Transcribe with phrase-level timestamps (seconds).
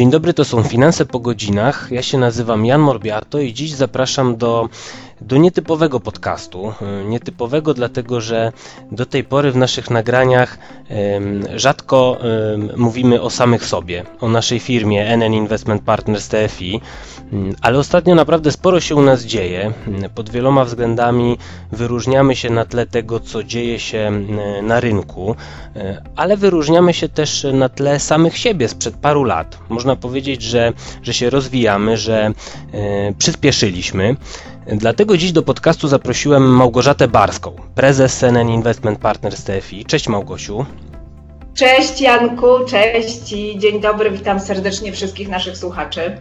[0.00, 1.88] Dzień dobry, to są Finanse po godzinach.
[1.90, 4.68] Ja się nazywam Jan Morbiato i dziś zapraszam do
[5.20, 6.72] do nietypowego podcastu.
[7.08, 8.52] Nietypowego dlatego, że
[8.92, 10.58] do tej pory w naszych nagraniach
[11.54, 12.18] rzadko
[12.76, 16.80] mówimy o samych sobie, o naszej firmie NN Investment Partners TFI,
[17.60, 19.72] ale ostatnio naprawdę sporo się u nas dzieje.
[20.14, 21.38] Pod wieloma względami
[21.72, 24.12] wyróżniamy się na tle tego, co dzieje się
[24.62, 25.36] na rynku,
[26.16, 29.58] ale wyróżniamy się też na tle samych siebie sprzed paru lat.
[29.68, 32.32] Można powiedzieć, że, że się rozwijamy, że
[32.72, 34.16] e, przyspieszyliśmy.
[34.66, 39.84] Dlatego dziś do podcastu zaprosiłem Małgorzatę Barską, prezes CNN Investment Partners TFI.
[39.84, 40.66] Cześć Małgosiu.
[41.54, 46.18] Cześć Janku, cześć i dzień dobry, witam serdecznie wszystkich naszych słuchaczy.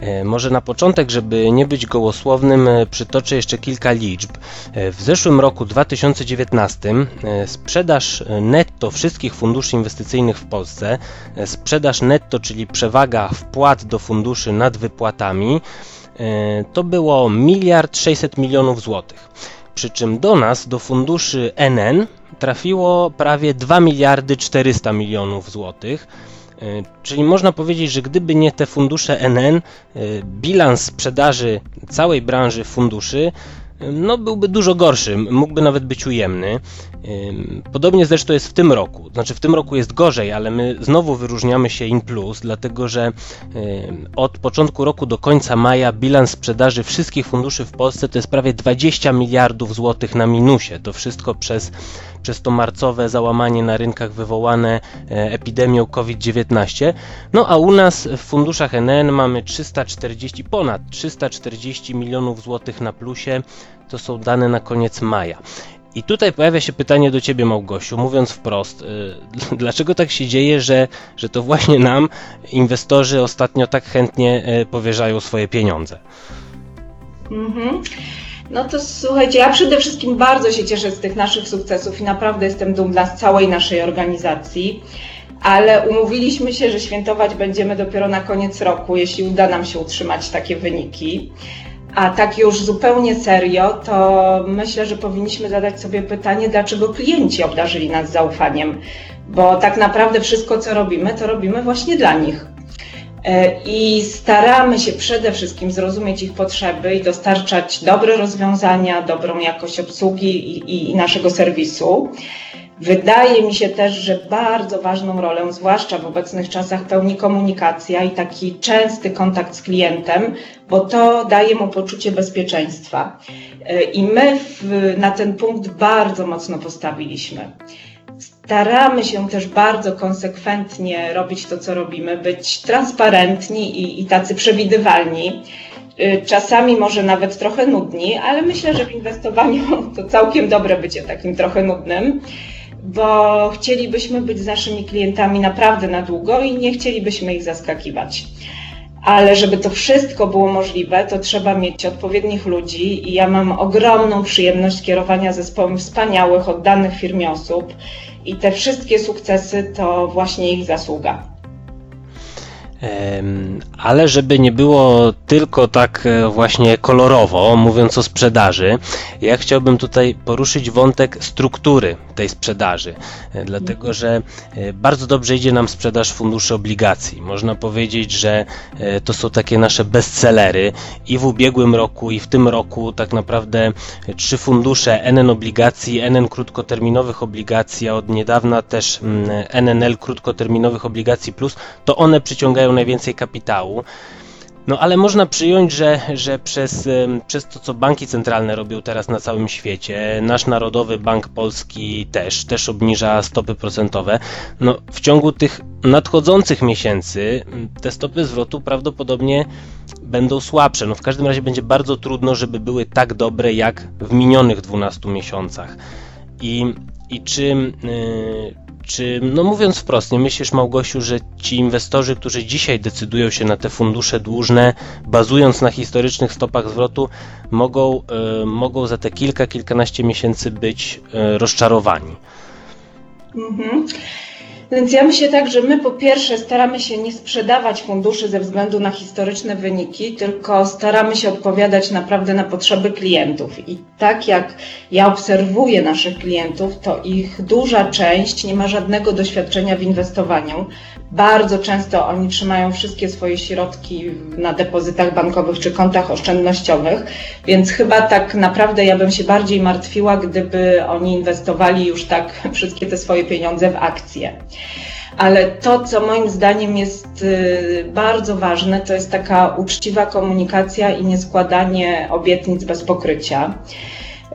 [0.00, 4.30] E, może na początek, żeby nie być gołosłownym, e, przytoczę jeszcze kilka liczb.
[4.72, 7.06] E, w zeszłym roku 2019
[7.46, 10.98] sprzedaż netto wszystkich funduszy inwestycyjnych w Polsce,
[11.46, 15.60] sprzedaż netto, czyli przewaga wpłat do funduszy nad wypłatami,
[16.72, 19.28] to było miliard 600 milionów złotych.
[19.74, 22.06] Przy czym do nas, do funduszy NN,
[22.38, 26.06] trafiło prawie 2 miliardy 400 milionów złotych.
[26.62, 29.60] E, czyli można powiedzieć, że gdyby nie te fundusze NN, e,
[30.24, 33.32] bilans sprzedaży całej branży funduszy
[33.92, 36.60] no byłby dużo gorszy, mógłby nawet być ujemny.
[37.72, 39.10] Podobnie zresztą jest w tym roku.
[39.12, 43.12] Znaczy w tym roku jest gorzej, ale my znowu wyróżniamy się in plus, dlatego że
[44.16, 48.54] od początku roku do końca maja bilans sprzedaży wszystkich funduszy w Polsce to jest prawie
[48.54, 50.78] 20 miliardów złotych na minusie.
[50.82, 51.72] To wszystko przez,
[52.22, 54.80] przez to marcowe załamanie na rynkach wywołane
[55.10, 56.92] e, epidemią COVID-19.
[57.32, 63.42] No a u nas w funduszach NN mamy 340, ponad 340 milionów złotych na plusie.
[63.88, 65.38] To są dane na koniec maja.
[65.94, 70.60] I tutaj pojawia się pytanie do Ciebie, Małgosiu, mówiąc wprost, y, dlaczego tak się dzieje,
[70.60, 72.08] że, że to właśnie nam
[72.52, 75.98] inwestorzy ostatnio tak chętnie y, powierzają swoje pieniądze?
[77.30, 77.82] Mhm.
[78.50, 82.46] No to słuchajcie, ja przede wszystkim bardzo się cieszę z tych naszych sukcesów i naprawdę
[82.46, 84.82] jestem dumna z całej naszej organizacji,
[85.42, 90.28] ale umówiliśmy się, że świętować będziemy dopiero na koniec roku, jeśli uda nam się utrzymać
[90.28, 91.32] takie wyniki.
[91.94, 97.90] A tak już zupełnie serio, to myślę, że powinniśmy zadać sobie pytanie, dlaczego klienci obdarzyli
[97.90, 98.80] nas zaufaniem,
[99.28, 102.46] bo tak naprawdę wszystko, co robimy, to robimy właśnie dla nich.
[103.24, 109.80] E, I staramy się przede wszystkim zrozumieć ich potrzeby i dostarczać dobre rozwiązania, dobrą jakość
[109.80, 112.08] obsługi i, i naszego serwisu.
[112.80, 118.10] Wydaje mi się też, że bardzo ważną rolę, zwłaszcza w obecnych czasach, pełni komunikacja i
[118.10, 120.34] taki częsty kontakt z klientem,
[120.68, 123.18] bo to daje mu poczucie bezpieczeństwa.
[123.66, 127.50] E, I my w, na ten punkt bardzo mocno postawiliśmy.
[128.48, 135.42] Staramy się też bardzo konsekwentnie robić to, co robimy, być transparentni i, i tacy przewidywalni
[135.98, 139.62] e, czasami może nawet trochę nudni, ale myślę, że w inwestowaniu
[139.96, 142.20] to całkiem dobre bycie takim trochę nudnym
[142.82, 148.24] bo chcielibyśmy być z naszymi klientami naprawdę na długo i nie chcielibyśmy ich zaskakiwać.
[149.04, 154.22] Ale żeby to wszystko było możliwe, to trzeba mieć odpowiednich ludzi i ja mam ogromną
[154.22, 157.72] przyjemność kierowania zespołem wspaniałych, oddanych firmie osób
[158.24, 161.27] i te wszystkie sukcesy to właśnie ich zasługa.
[163.78, 168.78] Ale żeby nie było tylko tak e, właśnie kolorowo, mówiąc o sprzedaży,
[169.20, 172.94] ja chciałbym tutaj poruszyć wątek struktury tej sprzedaży,
[173.34, 174.22] e, dlatego że
[174.56, 177.22] e, bardzo dobrze idzie nam sprzedaż funduszy obligacji.
[177.22, 178.44] Można powiedzieć, że
[179.04, 180.72] to są takie nasze bestsellery
[181.06, 183.72] i w ubiegłym roku, i w tym roku tak naprawdę
[184.16, 189.00] trzy fundusze NN obligacji, NN krótkoterminowych obligacji, a od niedawna też
[189.50, 193.84] NNL mm, krótkoterminowych obligacji plus, to one przyciągają najwięcej kapitału.
[194.68, 196.88] No ale można przyjąć, że, że przez,
[197.26, 202.44] przez to, co banki centralne robią teraz na całym świecie, nasz Narodowy Bank Polski też,
[202.44, 204.18] też obniża stopy procentowe,
[204.60, 207.44] no w ciągu tych nadchodzących miesięcy
[207.80, 209.44] te stopy zwrotu prawdopodobnie
[210.02, 210.86] będą słabsze.
[210.86, 215.08] No w każdym razie będzie bardzo trudno, żeby były tak dobre jak w minionych 12
[215.08, 215.76] miesiącach.
[216.40, 216.74] I,
[217.10, 217.42] i czy,
[217.82, 223.44] yy, czy, no mówiąc wprost, nie myślisz Małgosiu, że ci inwestorzy, którzy dzisiaj decydują się
[223.44, 224.74] na te fundusze dłużne,
[225.06, 227.08] bazując na historycznych stopach zwrotu,
[227.50, 228.02] mogą,
[228.42, 231.00] y, mogą za te kilka, kilkanaście miesięcy być
[231.34, 232.16] y, rozczarowani?
[233.34, 233.86] Mhm.
[234.72, 238.80] Więc ja myślę tak, że my po pierwsze staramy się nie sprzedawać funduszy ze względu
[238.80, 243.68] na historyczne wyniki, tylko staramy się odpowiadać naprawdę na potrzeby klientów.
[243.68, 244.54] I tak jak
[244.92, 250.66] ja obserwuję naszych klientów, to ich duża część nie ma żadnego doświadczenia w inwestowaniu.
[251.12, 257.02] Bardzo często oni trzymają wszystkie swoje środki na depozytach bankowych czy kontach oszczędnościowych,
[257.46, 262.86] więc chyba tak naprawdę ja bym się bardziej martwiła, gdyby oni inwestowali już tak wszystkie
[262.86, 264.32] te swoje pieniądze w akcje.
[265.16, 271.04] Ale to, co moim zdaniem jest y, bardzo ważne, to jest taka uczciwa komunikacja i
[271.04, 273.54] nieskładanie obietnic bez pokrycia.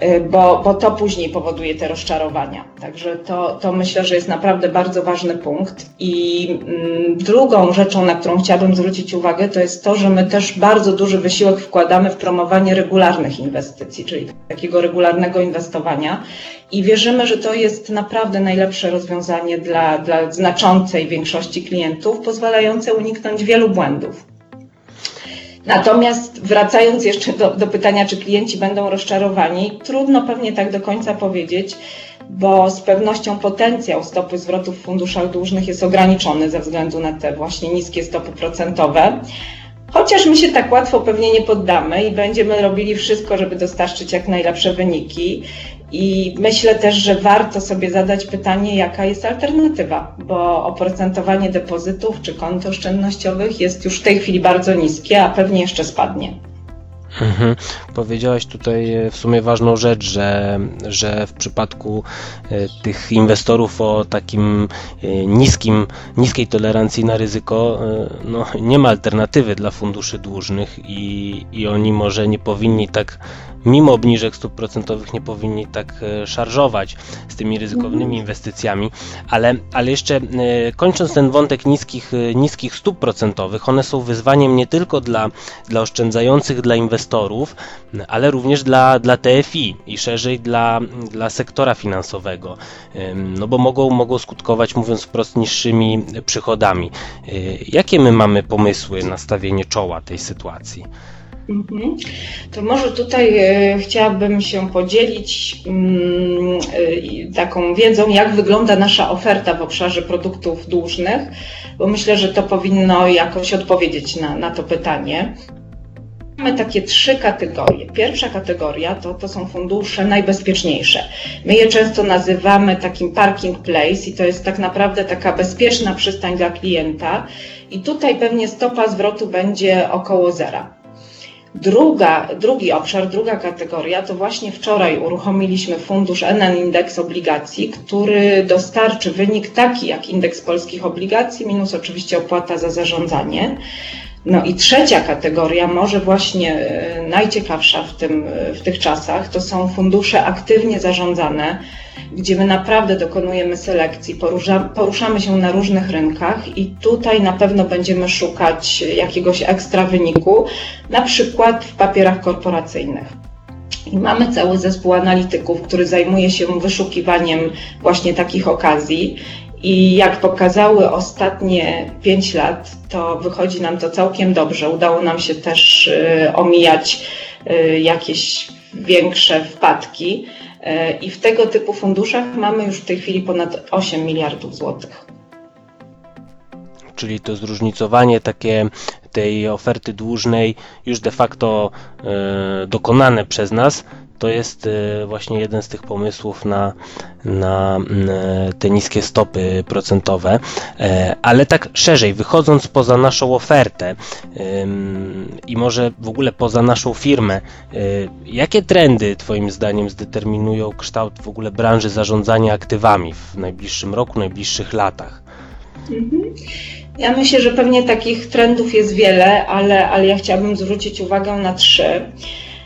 [0.02, 2.66] Y, bo, bo to później powoduje te rozczarowania.
[2.82, 5.86] Także to, to myślę, że jest naprawdę bardzo ważny punkt.
[6.00, 10.60] I mm, drugą rzeczą, na którą chciałabym zwrócić uwagę, to jest to, że my też
[10.60, 16.24] bardzo duży wysiłek wkładamy w promowanie regularnych inwestycji, czyli takiego regularnego inwestowania.
[16.72, 23.44] I wierzymy, że to jest naprawdę najlepsze rozwiązanie dla, dla znaczącej większości klientów, pozwalające uniknąć
[23.44, 24.33] wielu błędów.
[25.66, 31.14] Natomiast wracając jeszcze do, do, pytania, czy klienci będą rozczarowani, trudno pewnie tak do końca
[31.14, 31.76] powiedzieć,
[32.30, 37.36] bo z pewnością potencjał stopy zwrotu w funduszach dłużnych jest ograniczony ze względu na te
[37.36, 39.20] właśnie niskie stopy procentowe.
[39.92, 44.28] Chociaż my się tak łatwo pewnie nie poddamy i będziemy robili wszystko, żeby dostarczyć jak
[44.28, 45.44] najlepsze wyniki.
[45.94, 52.34] I myślę też, że warto sobie zadać pytanie, jaka jest alternatywa, bo oprocentowanie depozytów czy
[52.34, 56.34] kont oszczędnościowych jest już w tej chwili bardzo niskie, a pewnie jeszcze spadnie.
[57.22, 57.56] Mhm.
[57.94, 62.04] Powiedziałaś tutaj e, w sumie ważną rzecz, że, że w przypadku
[62.52, 64.68] e, tych inwestorów o takim
[65.04, 65.88] e, niskim,
[66.18, 67.80] niskiej tolerancji na ryzyko,
[68.26, 73.20] no, nie ma alternatywy dla funduszy dłużnych i, i oni może nie powinni tak
[73.66, 76.96] mimo obniżek stóp procentowych nie powinni tak e, szarżować
[77.28, 78.20] z tymi ryzykownymi mhm.
[78.20, 78.92] inwestycjami,
[79.30, 80.22] ale, ale jeszcze e,
[80.72, 85.30] kończąc ten wątek niskich, e, niskich stóp procentowych, one są wyzwaniem nie tylko dla,
[85.70, 87.56] dla oszczędzających, dla inwestorów,
[88.08, 90.80] ale również dla, dla TFI i szerzej dla,
[91.12, 92.58] dla sektora finansowego,
[93.26, 96.92] no bo mogą, mogą skutkować, mówiąc wprost, niższymi przychodami.
[97.68, 100.86] Jakie my mamy pomysły na stawienie czoła tej sytuacji?
[101.50, 101.96] Mhm.
[102.52, 106.60] To może tutaj e, chciałabym się podzielić mm,
[107.30, 111.22] e, taką wiedzą, jak wygląda nasza oferta w obszarze produktów dłużnych,
[111.78, 115.34] bo myślę, że to powinno jakoś odpowiedzieć na, na to pytanie.
[116.38, 117.86] Mamy takie trzy kategorie.
[117.86, 121.04] Pierwsza kategoria to, to są fundusze najbezpieczniejsze.
[121.46, 126.38] My je często nazywamy takim parking place i to jest tak naprawdę taka bezpieczna przystań
[126.38, 127.28] dla klienta.
[127.72, 130.83] I tutaj pewnie stopa zwrotu będzie około zera.
[131.56, 139.12] Druga, drugi obszar, druga kategoria to właśnie wczoraj uruchomiliśmy fundusz NN Indeks Obligacji, który dostarczy
[139.12, 143.58] wynik taki jak indeks polskich obligacji, minus oczywiście opłata za zarządzanie.
[144.26, 149.68] No i trzecia kategoria, może właśnie e, najciekawsza w, tym, w tych czasach, to są
[149.68, 151.60] fundusze aktywnie zarządzane,
[152.12, 157.64] gdzie my naprawdę dokonujemy selekcji, porusza, poruszamy się na różnych rynkach i tutaj na pewno
[157.64, 160.46] będziemy szukać jakiegoś ekstra wyniku,
[160.90, 163.08] na przykład w papierach korporacyjnych.
[163.92, 167.40] I mamy cały zespół analityków, który zajmuje się wyszukiwaniem
[167.82, 169.16] właśnie takich okazji.
[169.64, 174.70] I jak pokazały ostatnie 5 lat, to wychodzi nam to całkiem dobrze.
[174.70, 177.06] Udało nam się też y, omijać
[177.52, 180.26] y, jakieś większe wpadki.
[180.62, 185.06] Y, I w tego typu funduszach mamy już w tej chwili ponad 8 miliardów złotych.
[186.96, 188.70] Czyli to zróżnicowanie takie
[189.12, 190.56] tej oferty dłużnej
[190.86, 191.72] już de facto
[192.68, 193.84] dokonane przez nas
[194.24, 196.74] to jest e, właśnie jeden z tych pomysłów na,
[197.26, 200.40] na e, te niskie stopy procentowe.
[200.80, 203.96] E, ale tak szerzej, wychodząc poza naszą ofertę
[205.48, 207.42] i może w ogóle poza naszą firmę,
[208.26, 214.74] jakie trendy Twoim zdaniem zdeterminują kształt w ogóle branży zarządzania aktywami w najbliższym roku, najbliższych
[214.74, 215.24] latach?
[215.92, 216.34] Mhm.
[216.98, 221.54] Ja myślę, że pewnie takich trendów jest wiele, ale, ale ja chciałabym zwrócić uwagę na
[221.54, 222.12] trzy.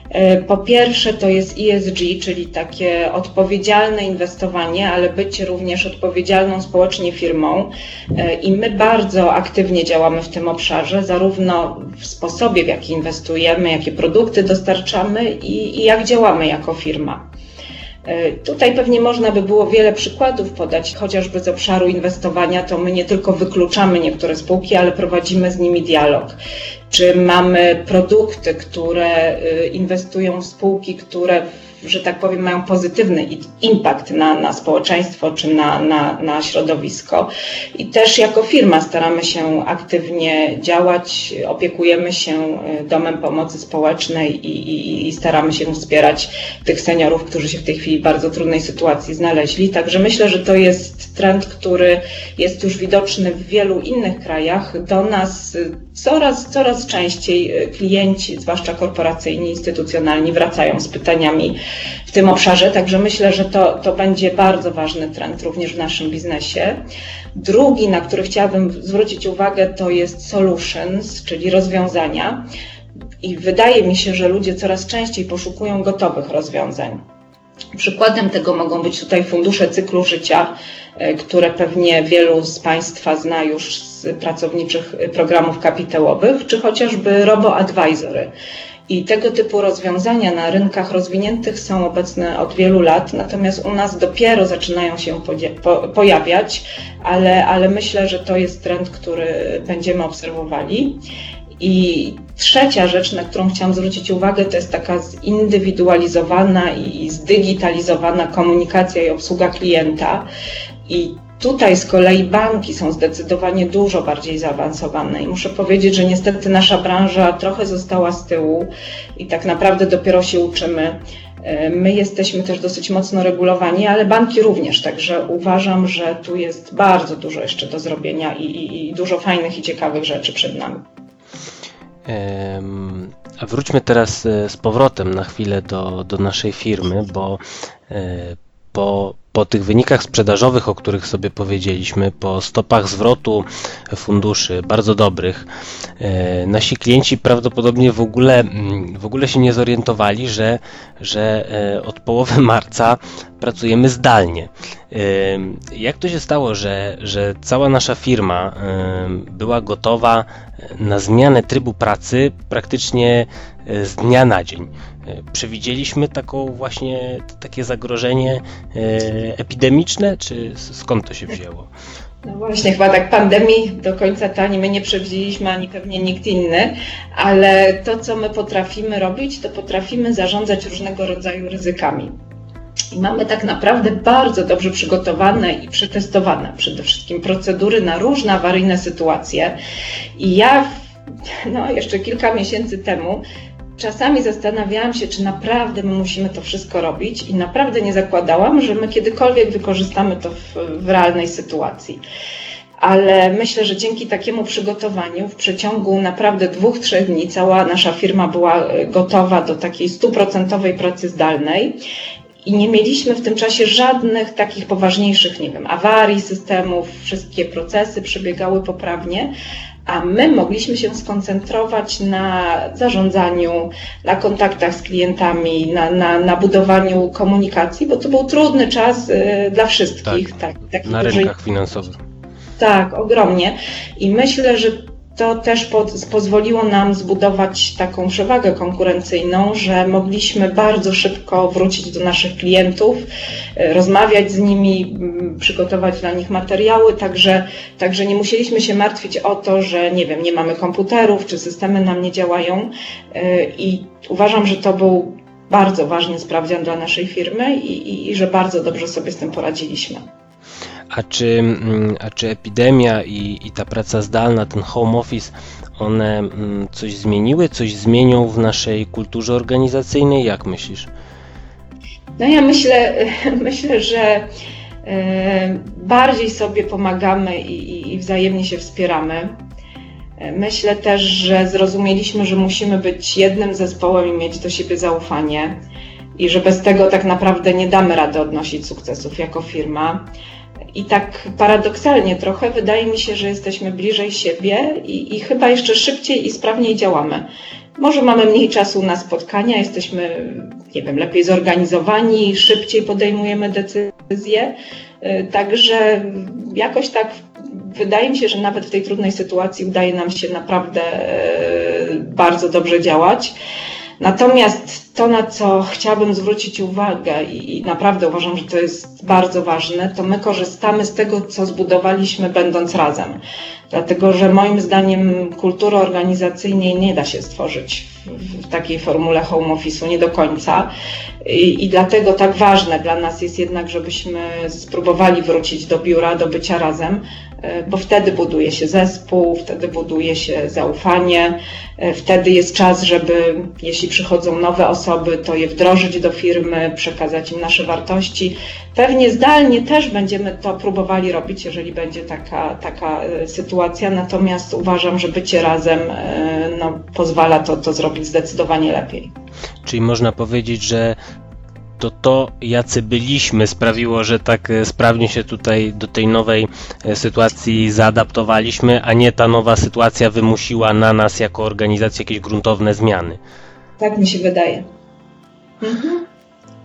[0.09, 7.11] E, po pierwsze to jest ESG, czyli takie odpowiedzialne inwestowanie, ale być również odpowiedzialną społecznie
[7.11, 7.69] firmą.
[8.17, 13.71] E, I my bardzo aktywnie działamy w tym obszarze, zarówno w sposobie, w jaki inwestujemy,
[13.71, 17.29] jakie produkty dostarczamy i, i jak działamy jako firma.
[18.07, 22.91] E, tutaj pewnie można by było wiele przykładów podać, chociażby z obszaru inwestowania, to my
[22.91, 26.35] nie tylko wykluczamy niektóre spółki, ale prowadzimy z nimi dialog.
[26.89, 31.41] Czy mamy produkty, które y, inwestują w spółki, które
[31.85, 33.27] że tak powiem, mają pozytywny
[33.61, 37.29] impact na, na społeczeństwo czy na, na, na środowisko.
[37.77, 45.07] I też jako firma staramy się aktywnie działać, opiekujemy się Domem Pomocy Społecznej i, i,
[45.07, 46.29] i staramy się wspierać
[46.65, 49.69] tych seniorów, którzy się w tej chwili w bardzo trudnej sytuacji znaleźli.
[49.69, 52.01] Także myślę, że to jest trend, który
[52.37, 54.83] jest już widoczny w wielu innych krajach.
[54.83, 55.57] Do nas
[56.03, 61.55] coraz, coraz częściej klienci, zwłaszcza korporacyjni, instytucjonalni, wracają z pytaniami
[62.05, 62.71] w tym obszarze.
[62.71, 66.75] Także myślę, że to, to będzie bardzo ważny trend również w naszym biznesie.
[67.35, 72.45] Drugi, na który chciałabym zwrócić uwagę, to jest solutions, czyli rozwiązania.
[73.21, 76.99] I wydaje mi się, że ludzie coraz częściej poszukują gotowych rozwiązań.
[77.77, 80.55] Przykładem tego mogą być tutaj fundusze cyklu życia,
[81.19, 88.31] które pewnie wielu z Państwa zna już z pracowniczych programów kapitałowych, czy chociażby robo-advisory.
[88.89, 93.97] I tego typu rozwiązania na rynkach rozwiniętych są obecne od wielu lat, natomiast u nas
[93.97, 95.21] dopiero zaczynają się
[95.93, 96.63] pojawiać,
[97.03, 99.27] ale, ale myślę, że to jest trend, który
[99.67, 100.99] będziemy obserwowali.
[101.59, 109.03] I trzecia rzecz, na którą chciałam zwrócić uwagę, to jest taka zindywidualizowana i zdigitalizowana komunikacja
[109.03, 110.25] i obsługa klienta.
[110.89, 116.49] I Tutaj z kolei banki są zdecydowanie dużo bardziej zaawansowane i muszę powiedzieć, że niestety
[116.49, 118.67] nasza branża trochę została z tyłu
[119.17, 120.99] i tak naprawdę dopiero się uczymy.
[121.75, 127.15] My jesteśmy też dosyć mocno regulowani, ale banki również, także uważam, że tu jest bardzo
[127.15, 130.79] dużo jeszcze do zrobienia i, i, i dużo fajnych i ciekawych rzeczy przed nami.
[133.39, 137.37] A wróćmy teraz e, z powrotem na chwilę do, do naszej firmy, bo
[137.91, 138.35] e,
[138.73, 143.43] po po tych wynikach sprzedażowych, o których sobie powiedzieliśmy, po stopach zwrotu
[143.95, 145.45] funduszy bardzo dobrych,
[145.99, 150.59] e, nasi klienci prawdopodobnie w ogóle, mm, w ogóle się nie zorientowali, że,
[151.01, 152.97] że e, od połowy marca
[153.39, 154.49] pracujemy zdalnie.
[155.75, 158.53] Jak to się stało, że, że cała nasza firma
[159.31, 160.25] była gotowa
[160.79, 163.25] na zmianę trybu pracy praktycznie
[163.83, 164.67] z dnia na dzień?
[165.33, 168.41] Przewidzieliśmy taką właśnie takie zagrożenie
[169.37, 171.67] epidemiczne, czy skąd to się wzięło?
[172.25, 176.27] No właśnie, chyba tak pandemii do końca to ani my nie przewidzieliśmy, ani pewnie nikt
[176.27, 176.75] inny,
[177.15, 182.11] ale to, co my potrafimy robić, to potrafimy zarządzać różnego rodzaju ryzykami.
[182.91, 188.77] I mamy tak naprawdę bardzo dobrze przygotowane i przetestowane przede wszystkim procedury na różne awaryjne
[188.77, 189.57] sytuacje.
[190.17, 190.65] I ja
[191.45, 193.21] no, jeszcze kilka miesięcy temu
[193.77, 198.75] czasami zastanawiałam się, czy naprawdę my musimy to wszystko robić i naprawdę nie zakładałam, że
[198.75, 201.99] my kiedykolwiek wykorzystamy to w, w realnej sytuacji.
[202.79, 208.27] Ale myślę, że dzięki takiemu przygotowaniu w przeciągu naprawdę dwóch, trzech dni cała nasza firma
[208.27, 211.73] była e, gotowa do takiej stuprocentowej pracy zdalnej
[212.47, 218.01] i nie mieliśmy w tym czasie żadnych takich poważniejszych, nie wiem, awarii systemów, wszystkie procesy
[218.01, 219.33] przebiegały poprawnie,
[219.85, 223.69] a my mogliśmy się skoncentrować na zarządzaniu,
[224.03, 229.51] na kontaktach z klientami, na, na, na budowaniu komunikacji, bo to był trudny czas y,
[229.53, 230.37] dla wszystkich.
[230.37, 231.95] Tak, tak na rynkach finansowych.
[232.59, 233.57] Tak, ogromnie.
[233.97, 234.67] I myślę, że
[235.17, 235.71] to też
[236.11, 242.97] pozwoliło nam zbudować taką przewagę konkurencyjną, że mogliśmy bardzo szybko wrócić do naszych klientów,
[243.55, 244.97] e, rozmawiać z nimi,
[245.39, 247.47] przygotować dla nich materiały, także,
[247.77, 251.85] także nie musieliśmy się martwić o to, że nie wiem, nie mamy komputerów, czy systemy
[251.85, 252.69] nam nie działają
[253.13, 255.17] e, i uważam, że to był
[255.51, 259.31] bardzo ważny sprawdzian dla naszej firmy i, i, i że bardzo dobrze sobie z tym
[259.31, 259.99] poradziliśmy.
[260.89, 265.31] A czy, mm, a czy epidemia i, i ta praca zdalna, ten home office,
[265.79, 270.23] one mm, coś zmieniły, coś zmienią w naszej kulturze organizacyjnej?
[270.23, 270.87] Jak myślisz?
[272.19, 273.05] No ja myślę,
[273.41, 274.27] myślę że
[274.85, 279.29] e, bardziej sobie pomagamy i, i wzajemnie się wspieramy.
[280.17, 285.59] E, myślę też, że zrozumieliśmy, że musimy być jednym zespołem i mieć do siebie zaufanie
[286.19, 290.05] i że bez tego tak naprawdę nie damy rady odnosić sukcesów jako firma.
[290.77, 295.75] I tak paradoksalnie trochę wydaje mi się, że jesteśmy bliżej siebie i, i, chyba jeszcze
[295.75, 297.25] szybciej i sprawniej działamy.
[297.77, 300.33] Może mamy mniej czasu na spotkania, jesteśmy,
[300.75, 304.55] nie wiem, lepiej zorganizowani, szybciej podejmujemy decyzje.
[305.03, 306.05] Y, także
[306.55, 307.07] jakoś tak
[307.65, 310.81] wydaje mi się, że nawet w tej trudnej sytuacji udaje nam się naprawdę
[311.91, 313.33] y, bardzo dobrze działać.
[313.99, 319.93] Natomiast to, na co chciałabym zwrócić uwagę i, naprawdę uważam, że to jest bardzo ważne,
[319.97, 323.19] to my korzystamy z tego, co zbudowaliśmy będąc razem.
[323.69, 329.89] Dlatego, że moim zdaniem kultury organizacyjnej nie da się stworzyć w, takiej formule home office'u,
[329.89, 330.69] nie do końca.
[331.25, 336.27] I, I dlatego tak ważne dla nas jest jednak, żebyśmy spróbowali wrócić do biura, do
[336.27, 337.01] bycia razem,
[337.67, 341.39] bo wtedy buduje się zespół, wtedy buduje się zaufanie,
[341.77, 347.31] e, wtedy jest czas, żeby jeśli przychodzą nowe osoby, to je wdrożyć do firmy, przekazać
[347.31, 348.35] im nasze wartości.
[348.75, 354.99] Pewnie zdalnie też będziemy to próbowali robić, jeżeli będzie taka, taka e, sytuacja, natomiast uważam,
[354.99, 359.11] że bycie razem e, no, pozwala to, to zrobić zdecydowanie lepiej.
[359.65, 360.95] Czyli można powiedzieć, że
[361.79, 366.47] to to, jacy byliśmy, sprawiło, że tak e, sprawnie się tutaj do tej nowej
[366.85, 372.73] e, sytuacji zaadaptowaliśmy, a nie ta nowa sytuacja wymusiła na nas jako organizację jakieś gruntowne
[372.73, 373.17] zmiany.
[373.79, 374.63] Tak mi się wydaje.
[375.63, 376.05] Mhm.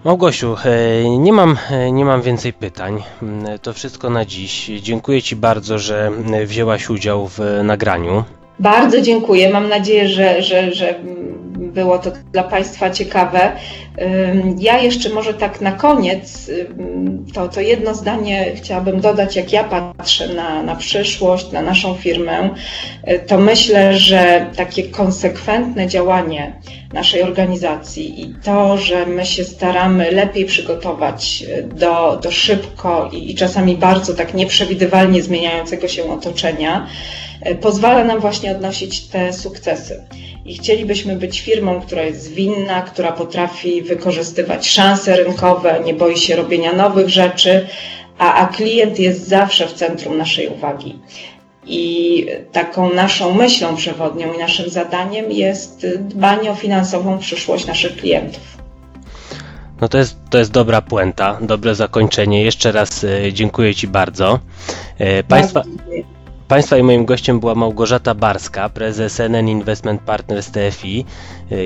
[0.04, 1.56] Małgosiu, e, nie mam,
[1.92, 3.02] nie mam więcej pytań.
[3.22, 4.70] Mm, To wszystko na dziś.
[4.80, 6.10] Dziękuję Ci bardzo, że
[6.46, 8.24] wzięłaś udział w nagraniu.
[8.58, 9.50] Bardzo dziękuję.
[9.52, 10.94] Mam nadzieję, że, że, że
[11.62, 13.52] było to dla Państwa ciekawe.
[14.58, 16.50] Ja jeszcze może tak na koniec,
[17.34, 22.50] to, to jedno zdanie chciałabym dodać, jak ja patrzę na, na przyszłość, na naszą firmę,
[23.08, 26.60] y, to myślę, że takie konsekwentne działanie
[26.92, 33.34] naszej organizacji i to, że my się staramy lepiej przygotować y, do, do szybko i,
[33.34, 36.86] czasami bardzo tak nieprzewidywalnie zmieniającego się otoczenia,
[37.46, 40.04] y, pozwala nam właśnie odnosić te sukcesy.
[40.44, 46.36] I chcielibyśmy być firmą, która jest zwinna, która potrafi wykorzystywać szanse rynkowe, nie boi się
[46.36, 47.66] robienia nowych rzeczy,
[48.18, 50.98] a, a klient jest zawsze w centrum naszej uwagi.
[51.66, 58.62] I taką naszą myślą przewodnią i naszym zadaniem jest dbanie o finansową przyszłość naszych klientów.
[59.80, 62.44] No to jest, to jest dobra puenta, dobre zakończenie.
[62.44, 64.38] Jeszcze raz e, dziękuję Ci bardzo.
[64.98, 66.21] E, Państwa, Bardzo dziękuję.
[66.52, 71.04] Państwa i moim gościem była Małgorzata Barska, prezes NN Investment Partners TFI.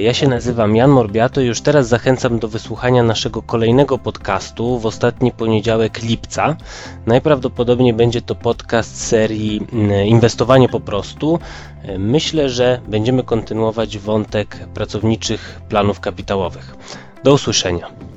[0.02, 4.86] Ja się nazywam Jan Morbiato i już teraz zachęcam do wysłuchania naszego kolejnego podcastu w
[4.86, 6.56] ostatni poniedziałek lipca.
[7.06, 11.38] Najprawdopodobniej będzie to podcast serii mm, Inwestowanie po prostu.
[11.98, 16.76] Myślę, że będziemy kontynuować wątek pracowniczych planów kapitałowych.
[17.24, 18.15] Do usłyszenia.